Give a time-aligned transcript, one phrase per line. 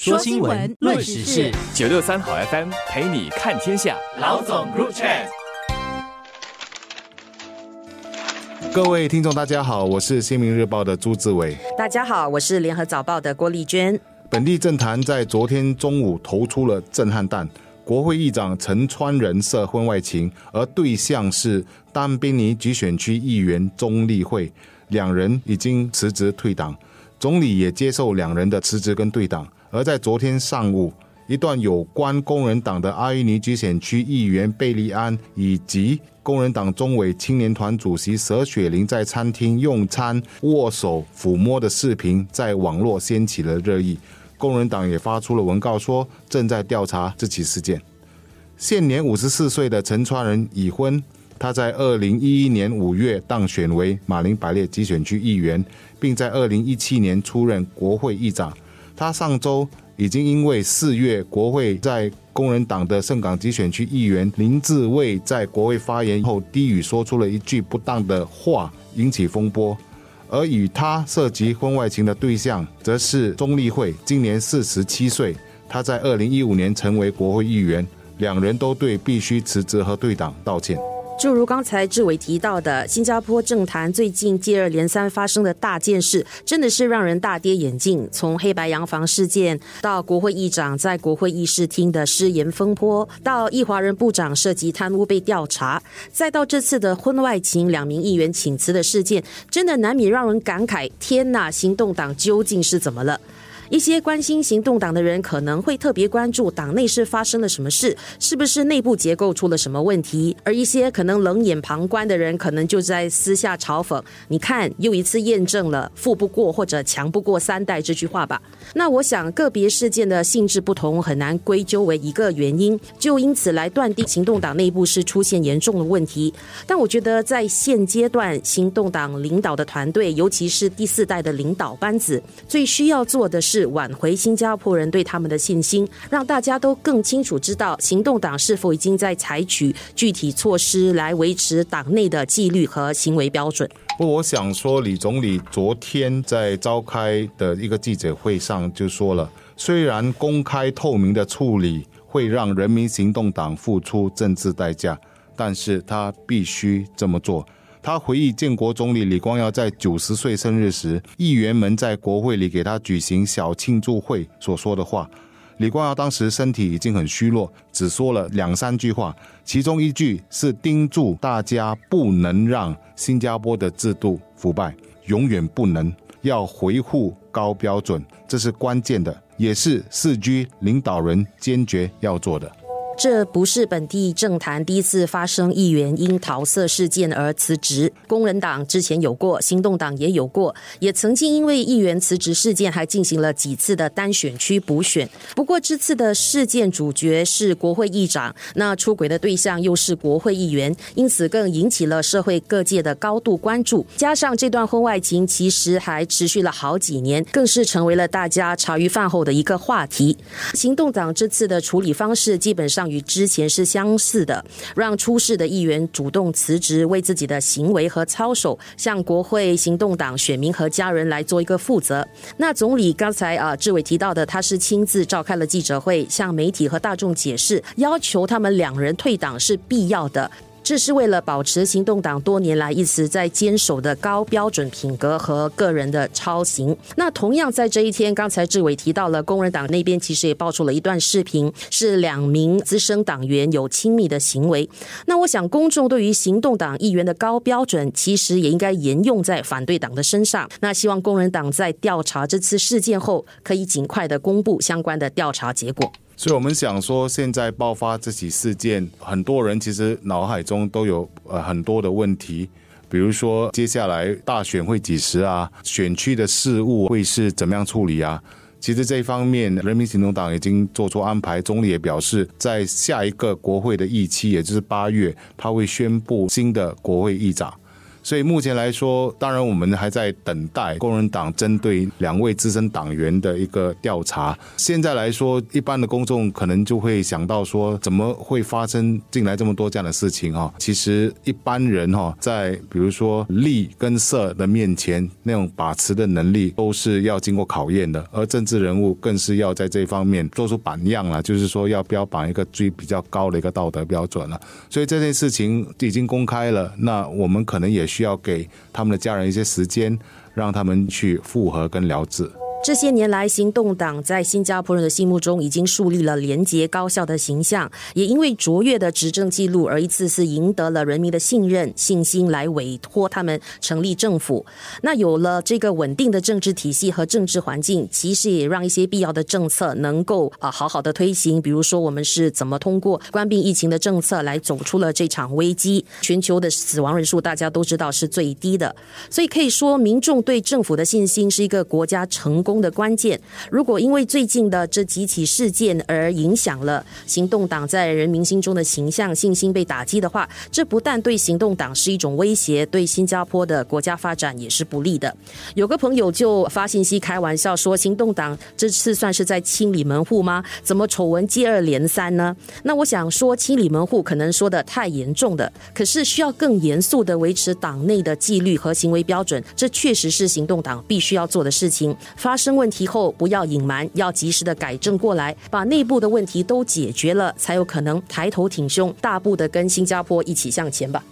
[0.00, 3.96] 说新闻，论时事，九六三好 FM 陪你看天下。
[4.20, 5.08] 老总入场。
[8.72, 11.56] 各位听众，大家好，我是《新民日报》的朱志伟。
[11.76, 13.98] 大家好，我是《联合早报》的郭丽娟。
[14.30, 17.48] 本地政坛在昨天中午投出了震撼弹，
[17.84, 24.52] 国会议长陈川仁涉婚外情，而对象是丹宾尼集选区议员钟立慧，
[24.90, 26.72] 两人已经辞职退党，
[27.18, 29.44] 总理也接受两人的辞职跟退党。
[29.70, 30.92] 而在昨天上午，
[31.26, 43.98] 一段有关工人党的阿伊尼集选区议员贝利安以及工人党中委青年团主席佘雪玲在餐厅用餐、握手、抚摸的视频，在网络掀起了热议。
[44.38, 47.80] 工人党也发出了文告，说正在调查这起事件。
[48.56, 51.02] 现年五十四岁的陈川仁已婚，
[51.38, 55.62] 他在二零一一年五月当选为马林百列集选区议员，
[56.00, 58.50] 并在二零一七年出任国会议长。
[58.98, 59.66] 他上周
[59.96, 69.78] 已经因为四月国会在工人党的盛港集选区议员林志伟在国会发言后低语说出了一句不当的话，引起风波。
[70.28, 75.36] 而与他涉及婚外情的对象，则是钟立会，今年四十七岁。
[75.68, 77.86] 他在二零一五年成为国会议员，
[78.18, 80.76] 两人都对必须辞职和对党道歉。
[81.18, 88.08] 就如刚才志伟提到的，新加坡政坛最近接二连三发生的大件事，真的是让人大跌眼镜。
[88.12, 103.20] 从黑白洋房事件，到国会议长在国会议事厅的失言风波，到易华人部长涉及贪污被调查，再到这次的婚外情两名议员请辞的事件，真的难免让人感慨：天呐，行动党究竟是怎么了？
[103.70, 110.34] 一些关心行动党的人可能会特别关注党内是发生了什么事，是不是内部结构出了什么问题？
[110.42, 118.40] 而一些可能冷眼旁观的人，可能就在私下嘲讽：“你看，又一次验证了‘富不过’或者‘强不过三代’这句话吧。”
[118.74, 126.32] 那我想，个别事件的性质不同，很难归咎为一个原因，就因此来断定行动党内部是出现严重的问题。
[126.66, 133.57] 但我觉得，在现阶段，行动党领导的团队，尤其是第四代的领导班子，最需要做的是。
[133.58, 143.68] 是挽回新加坡人对他们的信心，让大家都更清楚知道行动党是否已经在采取具体措施来维持党内的纪律和行为标准。
[143.98, 154.96] 不，我想说，李总理昨天在召开的一个记者会上就说了，虽然公开透明的处理会让人民行动党付出政治代价，
[155.34, 157.44] 但是他必须这么做。
[157.88, 165.08] 他回忆建国总理李光耀在九十岁生日时，议员们在国会里给他举行小庆祝会所说的话。
[165.56, 175.90] 李光耀当时身体已经很虚弱，只说了两三句话，其中一句是叮嘱大家不能让新加坡的制度腐败，永远不能，
[176.20, 182.52] 要维护高标准，这是关键的，也是四 G 领导人坚决要做的。
[182.98, 195.08] 这不是本地政坛第一次发生议员因桃色事件而辞职，工人党之前有过，行动党也有过，也曾经因为议员辞职事件还进行了几次的单选区补选。
[195.36, 203.86] 不过这次的事件主角是国会议长，那出轨的对象又是国会议员，因此更引起了社会各界的高度关注。
[203.96, 210.18] 加上这段婚外情其实还持续了好几年，更是成为了大家茶余饭后的一个话题。
[210.54, 212.87] 行动党这次的处理方式基本上。
[212.88, 214.44] 与之前是相似的，
[214.74, 222.06] 让出事的议员主动辞职，为自己的行为和操守向国会行动党选民和家人来做一个负责。
[222.36, 230.30] 那总理刚才啊，志伟提到的，他是亲自召开了记者会，向媒体和大众解释，要求他们两人退党是必要的。
[230.68, 236.76] 这是为了保持行动党多年来一直在坚守的高标准品格和个人的操行。
[236.96, 244.68] 那同样在这一天，刚才志伟提到了工人党那边其实也爆出了一段视频，是两名资深党员有亲密的行为。
[245.06, 250.46] 那我想公众对于行动党议员的高标准，其实也应该沿用在反对党的身上。
[250.60, 255.90] 那希望工人党在调查这次事件后，可以尽快的公布相关的调查结果。
[256.18, 262.50] 所以我们想说，现在爆发这起事件，很多人其实脑海中都有呃很多的问题，
[262.88, 265.48] 比如说接下来大选会几时啊？
[265.62, 268.20] 选区的事务会是怎么样处理啊？
[268.58, 277.54] 其实这一方面，人民行动党已经做出安排，总理也表示，在下一个国会的议期，也就是八月，他会宣布新的国会议长。
[278.02, 284.38] 所以目前来说，当然我们还在等待工人党针对两位资深党员的一个调查。
[284.56, 290.52] 现在来说，一般的公众可能就会想到说，怎么会发生进来这么多这样的事情啊？
[290.58, 304.40] 其实一般人哈，在比如说利跟色的面前，那种把持的能力都是要经过考验的，而政治人物更是要在这方面做出榜样了，就是说要标榜一个最比较高的一个道德标准了。
[304.70, 309.98] 所以这件事情已经公开了，那我们可能也需要给他们的家人一些时间，
[310.34, 312.30] 让他们去复合跟疗治。
[312.64, 324.44] 这些年来，行动党在新加坡人的心目中已经树立了廉洁高效的形象，也因为卓越的执政记录而一次次赢得了人民的信任、信心，来委托他们成立政府。
[324.82, 331.40] 那有了这个稳定的政治体系和政治环境，其实也让一些必要的政策能够啊好好的推行。
[331.40, 335.84] 比如说，我们是怎么通过关闭疫情的政策来走出了这场危机？
[336.02, 338.74] 全球的死亡人数大家都知道是最低的，
[339.08, 342.42] 所以可以说，民众对政府的信心是一个国家成。
[342.48, 355.14] 功的关键，如果因为最近的这几起事件而影响了行动党在人民心中的形象、信心被打击的话，这不但对行动党是一种威胁，对新加坡的国家发展也是不利的。
[355.54, 360.42] 有个朋友就发信息开玩笑说：“行动党这次算是在清理门户吗？
[360.62, 362.34] 怎么丑闻接二连三呢？”
[362.64, 371.94] 那我想说，清理门户可能说的太严重的，可是需要更严肃的维持党内的纪律和行为标准，这确实是行动党必须要做的事情。
[372.16, 381.02] 发生问题后不要隐瞒，要及时的改正过来，把内部的问题都解决了，才有可能抬头挺胸，大步的跟新加坡一起向前吧。